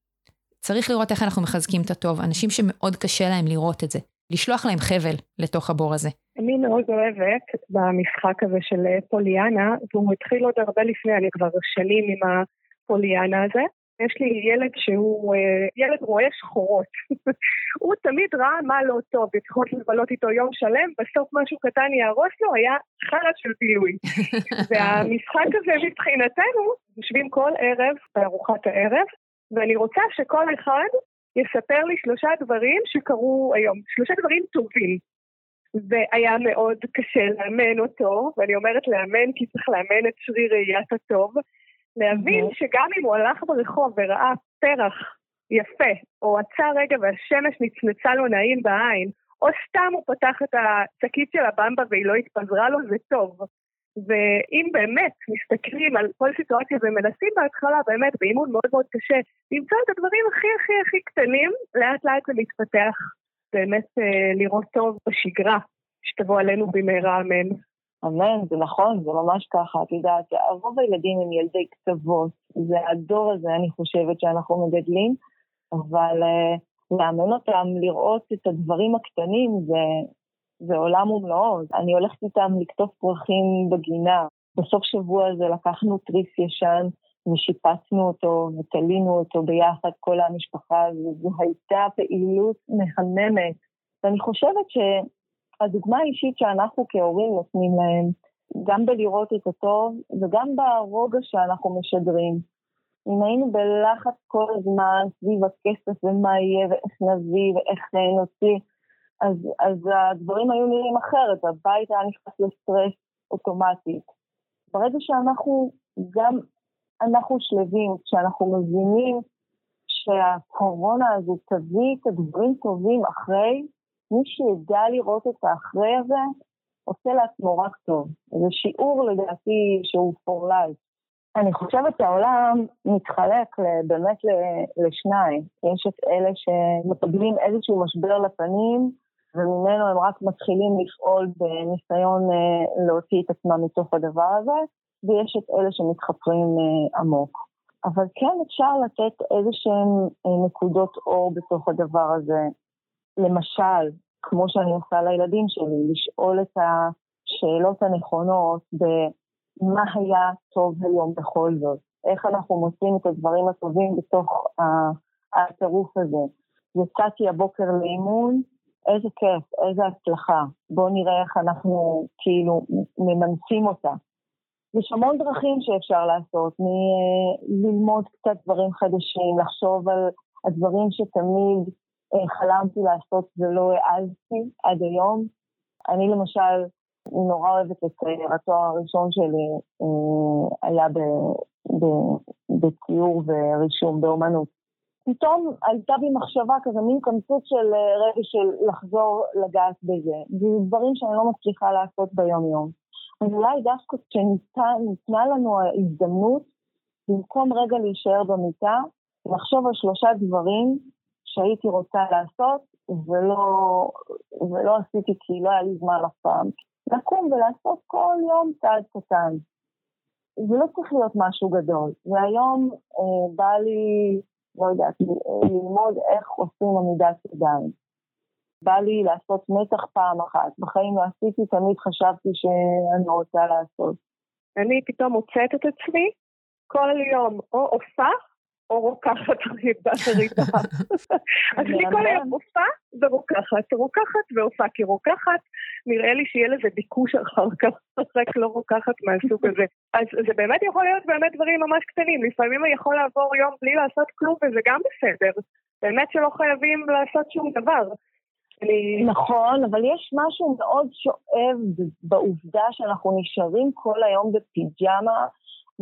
[0.66, 2.20] צריך לראות איך אנחנו מחזקים את הטוב.
[2.20, 3.98] אנשים שמאוד קשה להם לראות את זה.
[4.30, 6.08] לשלוח להם חבל לתוך הבור הזה.
[6.38, 12.04] אני מאוד אוהבת במשחק הזה של פוליאנה, והוא התחיל עוד הרבה לפני, אני כבר שנים
[12.12, 13.64] עם הפוליאנה הזה.
[14.04, 15.40] יש לי ילד שהוא אה,
[15.76, 16.92] ילד רואה שחורות.
[17.82, 22.34] הוא תמיד ראה מה לא טוב, יכולת לבלות איתו יום שלם, בסוף משהו קטן יהרוס
[22.40, 22.76] לו, היה
[23.10, 23.92] חרא של בילוי.
[24.70, 26.64] והמשחק הזה מבחינתנו,
[26.96, 29.06] יושבים כל ערב בארוחת הערב,
[29.52, 30.88] ואני רוצה שכל אחד
[31.36, 34.98] יספר לי שלושה דברים שקרו היום, שלושה דברים טובים.
[35.88, 41.34] והיה מאוד קשה לאמן אותו, ואני אומרת לאמן כי צריך לאמן את שריר ראיית הטוב,
[41.96, 42.54] להבין mm-hmm.
[42.54, 45.16] שגם אם הוא הלך ברחוב וראה פרח
[45.50, 49.08] יפה, או עצר רגע והשמש נצנצה לו נעים בעין,
[49.42, 53.38] או סתם הוא פתח את השקית של הבמבה והיא לא התפזרה לו, זה טוב.
[53.96, 59.18] ואם באמת מסתכלים על כל סיטואציה ומנסים בהתחלה באמת באימון מאוד מאוד קשה
[59.52, 62.94] למצוא את הדברים הכי הכי הכי קטנים, לאט לאט זה מתפתח
[63.52, 65.58] באמת אה, לראות טוב בשגרה
[66.02, 67.48] שתבוא עלינו במהרה אמן.
[68.04, 70.24] אמן, זה נכון, זה ממש ככה, את יודעת,
[70.62, 72.30] רוב הילדים הם ילדי קצוות,
[72.68, 75.14] זה הדור הזה, אני חושבת שאנחנו מגדלים,
[75.72, 76.60] אבל uh,
[76.98, 79.84] לאמן אותם לראות את הדברים הקטנים זה,
[80.66, 81.60] זה עולם ומלואו.
[81.74, 84.26] אני הולכת איתם לקטוף פרחים בגינה.
[84.56, 86.86] בסוף שבוע הזה לקחנו תריס ישן
[87.32, 93.56] ושיפצנו אותו ותלינו אותו ביחד, כל המשפחה, וזו הייתה פעילות מהממת.
[94.04, 98.10] ואני חושבת שהדוגמה האישית שאנחנו כהורים נותנים להם,
[98.64, 102.38] גם בלראות את הטוב וגם ברוגע שאנחנו משדרים.
[103.08, 107.80] אם היינו בלחץ כל הזמן סביב הכסף ומה יהיה ואיך נביא ואיך
[108.18, 108.58] נוציא,
[109.22, 112.92] אז, אז הדברים היו נראים אחרת, הבית היה נכנס לסטרס
[113.30, 114.04] אוטומטית.
[114.72, 115.70] ברגע שאנחנו
[116.10, 116.38] גם
[117.02, 119.20] אנחנו שלווים, כשאנחנו מבינים
[119.88, 123.66] שהקורונה הזו תביא את הדברים טובים אחרי,
[124.10, 126.22] מי שידע לראות את האחרי הזה,
[126.84, 128.08] עושה לעצמו רק טוב.
[128.30, 130.80] זה שיעור לדעתי שהוא for life.
[131.36, 133.48] אני חושבת שהעולם מתחלק
[133.86, 134.18] באמת
[134.76, 135.42] לשניים.
[135.74, 138.92] יש את אלה שמקבלים איזשהו משבר לפנים,
[139.34, 144.58] וממנו הם רק מתחילים לפעול בניסיון אה, להוציא את עצמם מתוך הדבר הזה,
[145.04, 147.38] ויש את אלה שמתחפרים אה, עמוק.
[147.84, 149.90] אבל כן אפשר לתת איזה שהן
[150.26, 152.42] אה, נקודות אור בתוך הדבר הזה.
[153.18, 153.84] למשל,
[154.22, 161.78] כמו שאני עושה לילדים שלי, לשאול את השאלות הנכונות במה היה טוב היום בכל זאת,
[162.04, 164.46] איך אנחנו מוצאים את הדברים הטובים בתוך
[165.34, 166.24] הטירוף הזה.
[166.82, 168.42] יצאתי הבוקר לאימון,
[168.88, 170.42] איזה כיף, איזה הצלחה.
[170.70, 172.62] בואו נראה איך אנחנו כאילו
[172.98, 173.92] ממנפים אותה.
[174.74, 176.52] יש המון דרכים שאפשר לעשות,
[177.48, 180.08] מללמוד קצת דברים חדשים, לחשוב על
[180.44, 181.74] הדברים שתמיד
[182.14, 185.24] אה, חלמתי לעשות ולא העזתי עד היום.
[185.88, 186.68] אני למשל
[187.12, 189.48] נורא אוהבת לצייר, התואר הראשון שלי
[189.82, 190.86] אה, היה
[192.60, 194.61] בציור ורישום באומנות.
[195.04, 200.18] פתאום עלתה בי מחשבה כזה, מין קמצוץ של אה, רגע של לחזור לגעת בזה.
[200.28, 202.70] זה דברים שאני לא מצליחה לעשות ביום-יום.
[203.20, 206.42] אז אולי דווקא כשניתנה לנו ההזדמנות,
[207.08, 208.78] במקום רגע להישאר במיטה,
[209.26, 210.78] לחשוב על שלושה דברים
[211.24, 213.38] שהייתי רוצה לעשות, ולא,
[214.50, 216.48] ולא עשיתי כי לא היה לי זמן אף פעם.
[216.92, 219.32] לקום ולעשות כל יום צעד קטן.
[220.36, 221.92] זה לא צריך להיות משהו גדול.
[222.06, 224.20] והיום אה, בא לי,
[224.58, 224.94] לא יודעת,
[225.42, 227.70] ללמוד איך עושים עמידת ידיים.
[228.62, 230.52] בא לי לעשות מתח פעם אחת.
[230.58, 233.96] בחיים לא עשיתי, תמיד חשבתי שאני רוצה לעשות.
[234.56, 236.10] אני פתאום מוצאת את עצמי
[236.66, 238.10] כל יום או עושה
[238.70, 239.90] או רוקחת בריבה.
[241.58, 242.66] אז אני כל היום עושה
[243.00, 245.42] ורוקחת, רוקחת ועושה כי רוקחת,
[245.86, 247.74] נראה לי שיהיה לזה ביקוש אחר כך,
[248.16, 249.64] רק לא רוקחת מהסוג הזה.
[249.94, 253.74] אז זה באמת יכול להיות באמת דברים ממש קטנים, לפעמים אני יכול לעבור יום בלי
[253.74, 255.32] לעשות כלום וזה גם בסדר.
[255.82, 257.84] באמת שלא חייבים לעשות שום דבר.
[258.62, 259.04] אני...
[259.04, 261.58] נכון, אבל יש משהו מאוד שואב
[262.02, 265.26] בעובדה שאנחנו נשארים כל היום בפיג'מה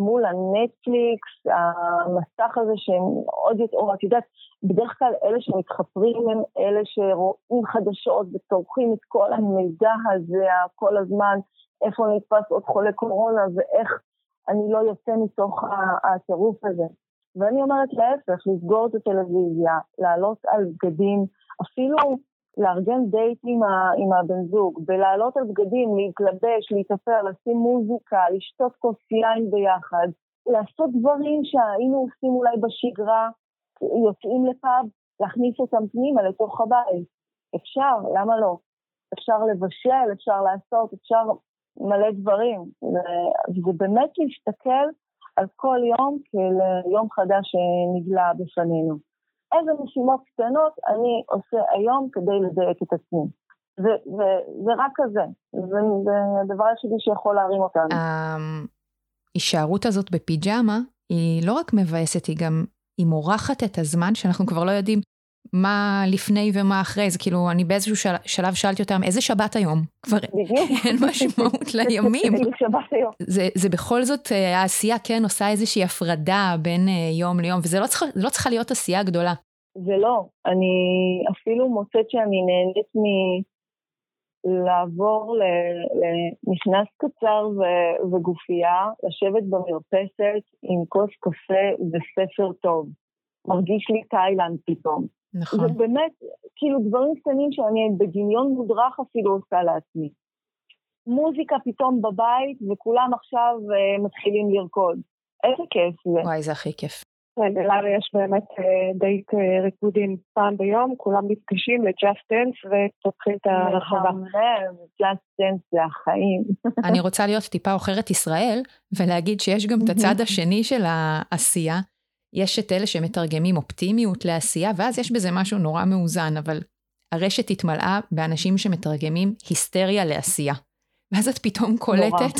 [0.00, 4.24] מול הנטפליקס, המסך הזה שהם עוד יותר, את יודעת,
[4.62, 11.38] בדרך כלל אלה שמתחפרים הם אלה שרואים חדשות וצורכים את כל המידע הזה כל הזמן,
[11.84, 14.00] איפה נתפס עוד חולה קורונה ואיך
[14.48, 15.64] אני לא יוצא מתוך
[16.04, 16.86] הטירוף הזה.
[17.36, 21.24] ואני אומרת להפך, לסגור את הטלוויזיה, לעלות על בגדים,
[21.62, 21.96] אפילו
[22.58, 28.76] לארגן דייט עם, ה, עם הבן זוג, בלעלות על בגדים, להתלבש, להתאפר, לשים מוזיקה, לשתות
[28.76, 30.08] כוס יין ביחד,
[30.46, 33.28] לעשות דברים שהיינו עושים אולי בשגרה,
[34.06, 34.86] יוצאים לפאב,
[35.20, 37.08] להכניס אותם פנימה לתוך הבית.
[37.56, 38.56] אפשר, למה לא?
[39.14, 41.24] אפשר לבשל, אפשר לעשות, אפשר
[41.80, 42.60] מלא דברים.
[42.82, 44.86] וזה באמת להסתכל
[45.36, 49.09] על כל יום כאל יום חדש שנגלה בפנינו.
[49.58, 53.26] איזה משימות קטנות אני עושה היום כדי לדייק את עצמי.
[53.78, 57.96] וזה רק כזה, זה, זה הדבר היחידי שיכול להרים אותנו.
[59.34, 62.64] ההישארות הזאת בפיג'מה היא לא רק מבאסת, היא גם,
[62.98, 65.00] היא מורחת את הזמן שאנחנו כבר לא יודעים
[65.52, 69.78] מה לפני ומה אחרי, זה כאילו, אני באיזשהו של, שלב שאלתי אותם, איזה שבת היום?
[70.02, 70.16] כבר
[70.86, 72.32] אין משמעות לימים.
[73.22, 77.80] זה, זה בכל זאת, אה, העשייה כן עושה איזושהי הפרדה בין אה, יום ליום, וזה
[77.80, 79.32] לא, צריך, לא צריכה להיות עשייה גדולה.
[79.78, 80.74] זה לא, אני
[81.32, 83.04] אפילו מוצאת שאני נהנית מ...
[84.64, 85.36] לעבור
[86.00, 92.88] למכנס קצר ו- וגופייה, לשבת במרפסת עם כוס קפה וספר טוב.
[93.46, 95.19] מרגיש לי תאילנד פתאום.
[95.34, 95.60] נכון.
[95.60, 96.12] זה באמת,
[96.56, 100.10] כאילו דברים קטנים שאני בדמיון מודרך אפילו עושה לעצמי.
[101.06, 104.98] מוזיקה פתאום בבית וכולם עכשיו uh, מתחילים לרקוד.
[105.44, 106.20] איזה כיף זה.
[106.20, 107.02] וואי, זה הכי כיף.
[107.36, 113.36] כן, אליו יש באמת אה, דייט אה, ריקודים פעם ביום, כולם נפגשים ל-Just Dance ופותחים
[113.36, 114.10] את הרחבה.
[115.02, 116.42] Just Dance זה החיים.
[116.88, 118.62] אני רוצה להיות טיפה עוכרת ישראל,
[118.98, 121.80] ולהגיד שיש גם את הצד השני של העשייה.
[122.32, 126.58] יש את אלה שמתרגמים אופטימיות לעשייה, ואז יש בזה משהו נורא מאוזן, אבל
[127.14, 130.54] הרשת התמלאה באנשים שמתרגמים היסטריה לעשייה.
[131.14, 132.36] ואז את פתאום קולטת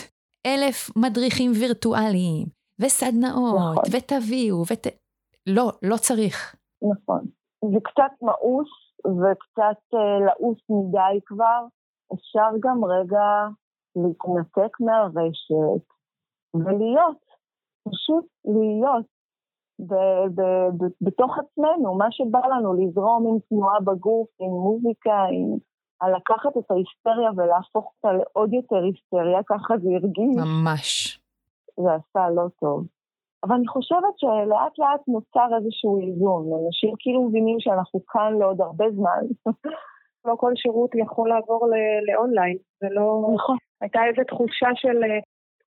[0.46, 2.46] אלף מדריכים וירטואליים,
[2.80, 3.84] וסדנאות, נכון.
[3.92, 4.86] ותביאו, ות...
[5.46, 6.56] לא, לא צריך.
[6.92, 7.20] נכון.
[7.72, 8.70] זה קצת מאוס
[9.04, 11.66] וקצת uh, לעוס מדי כבר.
[12.14, 13.28] אפשר גם רגע
[13.96, 15.84] להתנתק מהרשת
[16.54, 17.22] ולהיות,
[17.88, 19.06] פשוט להיות
[19.88, 25.58] ב- ב- ב- בתוך עצמנו, מה שבא לנו, לזרום עם תנועה בגוף, עם מוזיקה, עם...
[26.16, 30.36] לקחת את ההיסטריה ולהפוך אותה לעוד יותר היסטריה, ככה זה הרגיש.
[30.36, 31.20] ממש.
[31.76, 32.86] זה עשה לא טוב.
[33.44, 36.42] אבל אני חושבת שלאט לאט נוצר איזשהו איזון.
[36.66, 39.22] אנשים כאילו מבינים שאנחנו כאן לעוד הרבה זמן.
[40.26, 41.68] לא כל שירות יכול לעבור
[42.06, 43.30] לאונליין, זה לא...
[43.34, 43.56] נכון.
[43.80, 45.20] הייתה איזו תחושה של אה,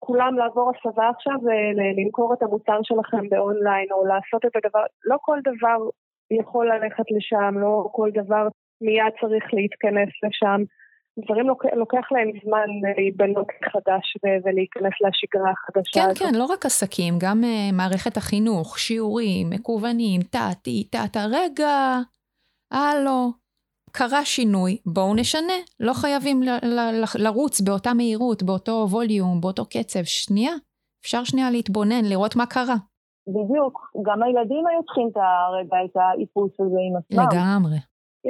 [0.06, 5.38] כולם לעבור הסבה עכשיו ולמכור את המוצר שלכם באונליין, או לעשות את הדבר, לא כל
[5.50, 5.78] דבר
[6.40, 8.48] יכול ללכת לשם, לא כל דבר
[8.80, 10.60] מיד צריך להתכנס לשם.
[11.24, 16.18] דברים לוק, לוקח להם זמן להיבנות מחדש ולהיכנס לשגרה החדשה כן, הזאת.
[16.18, 21.98] כן, לא רק עסקים, גם uh, מערכת החינוך, שיעורים, מקוונים, טה-טי, טה-טה, רגע,
[22.72, 23.41] הלו,
[23.98, 25.58] קרה שינוי, בואו נשנה.
[25.80, 30.04] לא חייבים ל- ל- ל- לרוץ באותה מהירות, באותו ווליום, באותו קצב.
[30.04, 30.52] שנייה,
[31.02, 32.78] אפשר שנייה להתבונן, לראות מה קרה.
[33.28, 37.18] בדיוק, גם הילדים היו צריכים את הרגע, את האיפוס הזה עם עצמם.
[37.22, 37.78] לגמרי.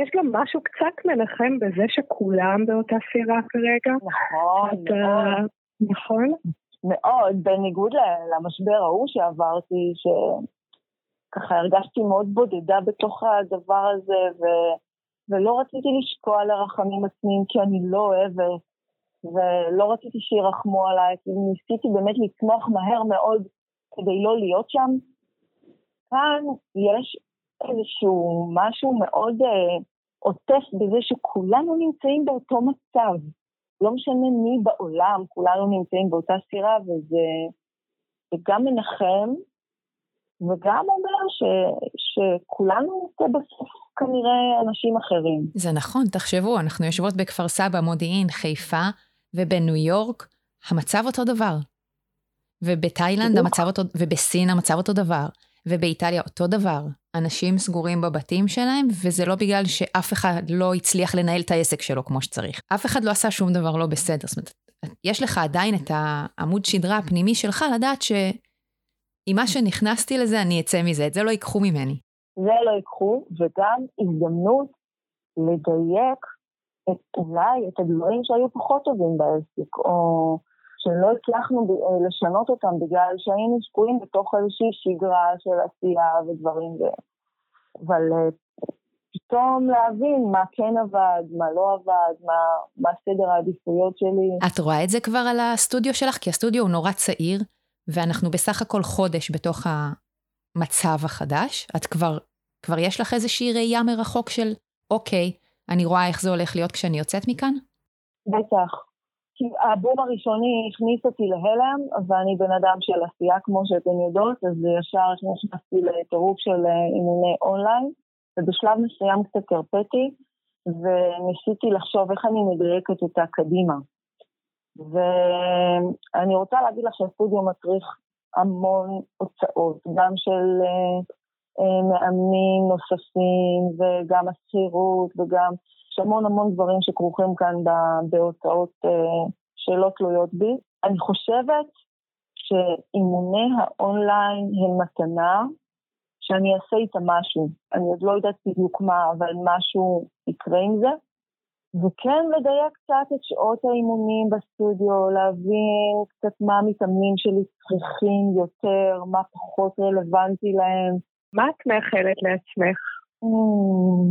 [0.01, 3.93] יש גם משהו קצת מנחם בזה שכולם באותה סירה כרגע.
[4.11, 4.95] נכון, אתה...
[4.95, 5.49] מאוד.
[5.91, 6.29] נכון?
[6.85, 7.93] מאוד, בניגוד
[8.33, 14.43] למשבר ההוא שעברתי, שככה הרגשתי מאוד בודדה בתוך הדבר הזה, ו...
[15.29, 18.63] ולא רציתי לשקוע לרחמים עצמיים כי אני לא אוהבת,
[19.25, 23.43] ולא רציתי שירחמו עליי, כי ניסיתי באמת לצמוח מהר מאוד
[23.95, 24.91] כדי לא להיות שם.
[26.11, 26.43] כאן
[26.77, 27.17] יש
[27.69, 29.77] איזשהו משהו מאוד אה,
[30.19, 33.15] עוטף בזה שכולנו נמצאים באותו מצב.
[33.81, 37.27] לא משנה מי בעולם, כולנו נמצאים באותה סירה, וזה
[38.49, 39.31] גם מנחם,
[40.41, 41.43] וגם אומר ש,
[41.97, 45.51] שכולנו נמצא בסוף כנראה אנשים אחרים.
[45.55, 48.83] זה נכון, תחשבו, אנחנו יושבות בכפר סבא, מודיעין, חיפה,
[49.35, 50.29] ובניו יורק,
[50.71, 51.57] המצב אותו דבר.
[52.63, 55.27] ובתאילנד המצב אותו, ובסין המצב אותו דבר,
[55.67, 56.83] ובאיטליה אותו דבר.
[57.15, 62.05] אנשים סגורים בבתים שלהם, וזה לא בגלל שאף אחד לא הצליח לנהל את העסק שלו
[62.05, 62.61] כמו שצריך.
[62.75, 64.29] אף אחד לא עשה שום דבר לא בסדר.
[64.29, 64.55] זאת אומרת,
[65.05, 70.83] יש לך עדיין את העמוד שדרה הפנימי שלך לדעת שעם מה שנכנסתי לזה, אני אצא
[70.83, 71.07] מזה.
[71.07, 71.99] את זה לא ייקחו ממני.
[72.37, 74.69] זה לא ייקחו, וגם הזדמנות
[75.37, 76.23] לדייק
[76.91, 80.39] את, אולי את הדברים שהיו פחות טובים בעסק, או
[80.79, 86.83] שלא הצלחנו אה, לשנות אותם בגלל שהיינו שקועים בתוך איזושהי שגרה של עשייה ודברים, ו...
[87.87, 88.29] אבל אה,
[89.15, 92.41] פתאום להבין מה כן עבד, מה לא עבד, מה,
[92.77, 94.47] מה סדר העדיפויות שלי.
[94.47, 96.17] את רואה את זה כבר על הסטודיו שלך?
[96.17, 97.41] כי הסטודיו הוא נורא צעיר,
[97.89, 99.67] ואנחנו בסך הכל חודש בתוך
[100.57, 101.67] המצב החדש.
[101.77, 102.19] את כבר,
[102.63, 104.49] כבר יש לך איזושהי ראייה מרחוק של,
[104.91, 105.33] אוקיי,
[105.69, 107.55] אני רואה איך זה הולך להיות כשאני יוצאת מכאן?
[108.27, 108.71] בטח.
[109.35, 114.57] כי הבום הראשוני הכניס אותי להלם, ואני בן אדם של עשייה, כמו שאתן יודעות, אז
[114.79, 117.91] ישר נכנסתי לטירוף של אה, אימוני אונליין,
[118.37, 120.05] ובשלב מסוים קצת הרפאתי,
[120.67, 123.75] וניסיתי לחשוב איך אני מדייקת אותה קדימה.
[124.77, 127.85] ואני רוצה להגיד לך שהסטודיו מצריך
[128.37, 130.99] המון הוצאות, גם של אה,
[131.61, 135.53] אה, מאמנים נוספים, וגם השכירות, וגם
[135.91, 137.55] יש המון המון דברים שכרוכים כאן
[138.11, 139.25] בהוצאות אה,
[139.57, 140.57] שלא תלויות בי.
[140.85, 141.67] אני חושבת
[142.35, 145.45] שאימוני האונליין הם מתנה
[146.21, 147.49] שאני אעשה איתה משהו.
[147.75, 150.89] אני עוד לא יודעת בדיוק מה, אבל משהו יקרה עם זה.
[151.81, 159.23] וכן לדייק קצת את שעות האימונים בסטודיו, להבין קצת מה המתאמנים שלי צריכים יותר, מה
[159.33, 160.95] פחות רלוונטי להם.
[161.33, 162.79] מה את מאחלת לעצמך?
[163.25, 164.09] Mm.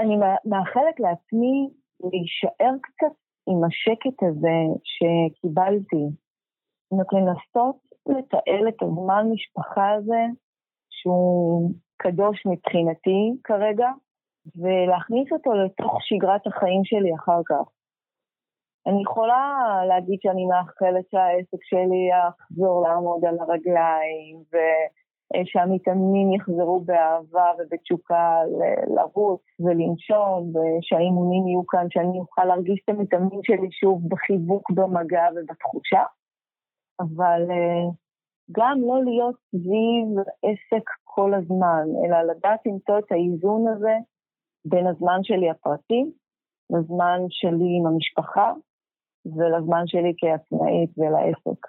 [0.00, 1.70] אני מאחלת לעצמי
[2.00, 3.14] להישאר קצת
[3.48, 4.58] עם השקט הזה
[4.92, 6.04] שקיבלתי.
[7.12, 7.76] לנסות
[8.08, 10.22] לתעל את הזמן משפחה הזה,
[10.90, 13.88] שהוא קדוש מבחינתי כרגע,
[14.56, 17.72] ולהכניס אותו לתוך שגרת החיים שלי אחר כך.
[18.86, 24.56] אני יכולה להגיד שאני מאחלת שהעסק שלי יחזור לעמוד על הרגליים, ו...
[25.34, 28.40] אה, שהמתאמנים יחזרו באהבה ובתשוקה
[28.96, 36.02] לרוץ ולנשום, ושהאימונים יהיו כאן, שאני אוכל להרגיש את המתאמנים שלי שוב בחיבוק במגע ובתחושה.
[37.00, 37.84] אבל אה,
[38.52, 40.08] גם לא להיות סביב
[40.42, 43.96] עסק כל הזמן, אלא לדעת למצוא את האיזון הזה
[44.64, 46.04] בין הזמן שלי הפרטי
[46.70, 48.52] לזמן שלי עם המשפחה
[49.26, 51.66] ולזמן שלי כעצמאית ולעסק.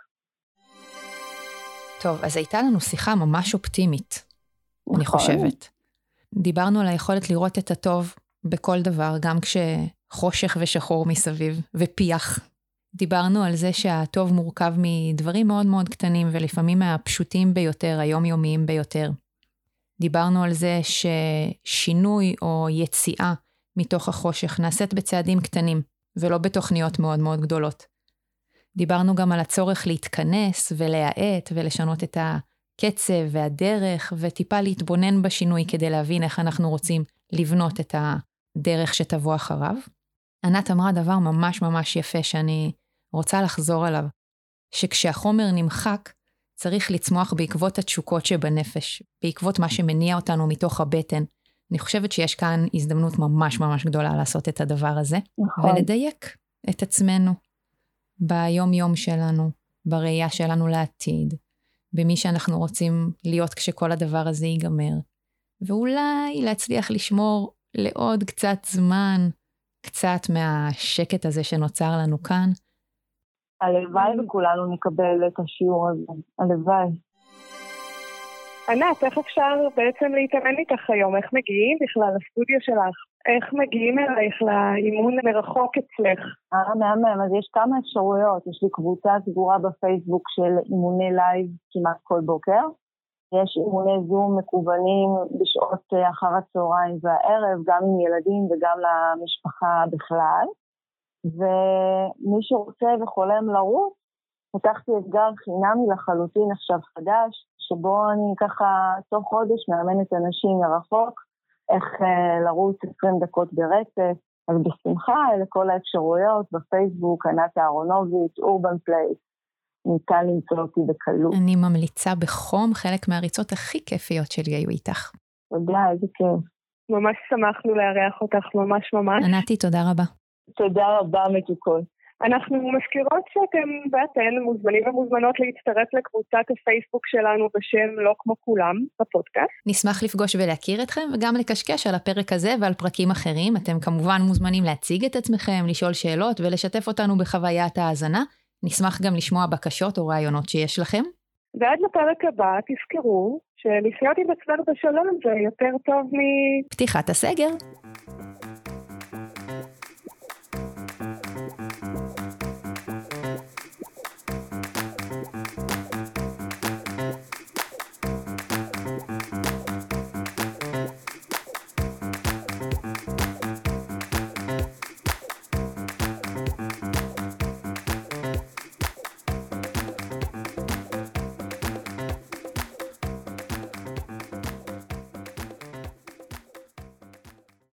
[2.04, 4.26] טוב, אז הייתה לנו שיחה ממש אופטימית,
[4.88, 4.96] נכון.
[4.96, 5.70] אני חושבת.
[6.34, 12.40] דיברנו על היכולת לראות את הטוב בכל דבר, גם כשחושך ושחור מסביב, ופיח.
[12.96, 19.10] דיברנו על זה שהטוב מורכב מדברים מאוד מאוד קטנים, ולפעמים מהפשוטים ביותר, היומיומיים ביותר.
[20.02, 23.34] דיברנו על זה ששינוי או יציאה
[23.78, 25.82] מתוך החושך נעשית בצעדים קטנים,
[26.16, 27.86] ולא בתוכניות מאוד מאוד גדולות.
[28.78, 36.24] דיברנו גם על הצורך להתכנס ולהאט ולשנות את הקצב והדרך, וטיפה להתבונן בשינוי כדי להבין
[36.24, 37.96] איך אנחנו רוצים לבנות את
[38.58, 39.76] הדרך שתבוא אחריו.
[40.46, 42.72] ענת אמרה דבר ממש ממש יפה שאני
[43.14, 44.04] רוצה לחזור עליו,
[44.76, 46.10] שכשהחומר נמחק,
[46.56, 51.24] צריך לצמוח בעקבות התשוקות שבנפש, בעקבות מה שמניע אותנו מתוך הבטן.
[51.72, 55.70] אני חושבת שיש כאן הזדמנות ממש ממש גדולה לעשות את הדבר הזה, נכון.
[55.70, 56.38] ולדייק
[56.70, 57.32] את עצמנו
[58.20, 59.52] ביום-יום שלנו,
[59.86, 61.34] בראייה שלנו לעתיד,
[61.94, 64.94] במי שאנחנו רוצים להיות כשכל הדבר הזה ייגמר,
[65.62, 69.30] ואולי להצליח לשמור לעוד קצת זמן,
[69.86, 72.52] קצת מהשקט הזה שנוצר לנו כאן.
[73.64, 76.90] הלוואי וכולנו נקבל את השיעור הזה, הלוואי.
[78.70, 81.16] ענת, איך אפשר בעצם להתאמן איתך היום?
[81.16, 82.96] איך מגיעים בכלל לסטודיו שלך?
[83.32, 86.22] איך מגיעים אלייך לאימון מרחוק אצלך?
[86.54, 88.48] אה, מהמם, אז יש כמה אפשרויות.
[88.48, 92.64] יש לי קבוצה סגורה בפייסבוק של אימוני לייב כמעט כל בוקר.
[93.40, 95.10] יש אימוני זום מקוונים
[95.40, 100.46] בשעות אחר הצהריים והערב, גם עם ילדים וגם למשפחה בכלל.
[101.26, 103.94] ומי שרוצה וחולם לרוץ,
[104.56, 111.20] פתחתי אתגר חינמי לחלוטין עכשיו חדש, שבו אני ככה תוך חודש מאמנת אנשים מרחוק
[111.72, 114.18] איך אה, לרוץ 20 דקות ברצף,
[114.48, 119.18] אז בשמחה אלה כל האפשרויות בפייסבוק, ענת אהרונוביץ', Urban Place.
[119.86, 121.34] ניתן למצוא אותי בקלות.
[121.34, 125.12] אני ממליצה בחום, חלק מהריצות הכי כיפיות שלי היו איתך.
[125.50, 126.50] תודה, איזה כיף.
[126.90, 129.24] ממש שמחנו לארח אותך, ממש ממש.
[129.26, 130.23] ענתי, תודה רבה.
[130.58, 131.84] תודה רבה, מתוקות.
[132.28, 139.54] אנחנו מזכירות שאתם ואתן מוזמנים ומוזמנות להצטרף לקבוצת הפייסבוק שלנו בשם לא כמו כולם, בפודקאסט.
[139.66, 143.54] נשמח לפגוש ולהכיר אתכם וגם לקשקש על הפרק הזה ועל פרקים אחרים.
[143.64, 148.24] אתם כמובן מוזמנים להציג את עצמכם, לשאול שאלות ולשתף אותנו בחוויית ההאזנה.
[148.64, 151.04] נשמח גם לשמוע בקשות או רעיונות שיש לכם.
[151.60, 156.20] ועד לפרק הבא תזכרו שלחיות עם עצמנו בשלום זה יותר טוב מ...
[156.72, 157.50] פתיחת הסגר.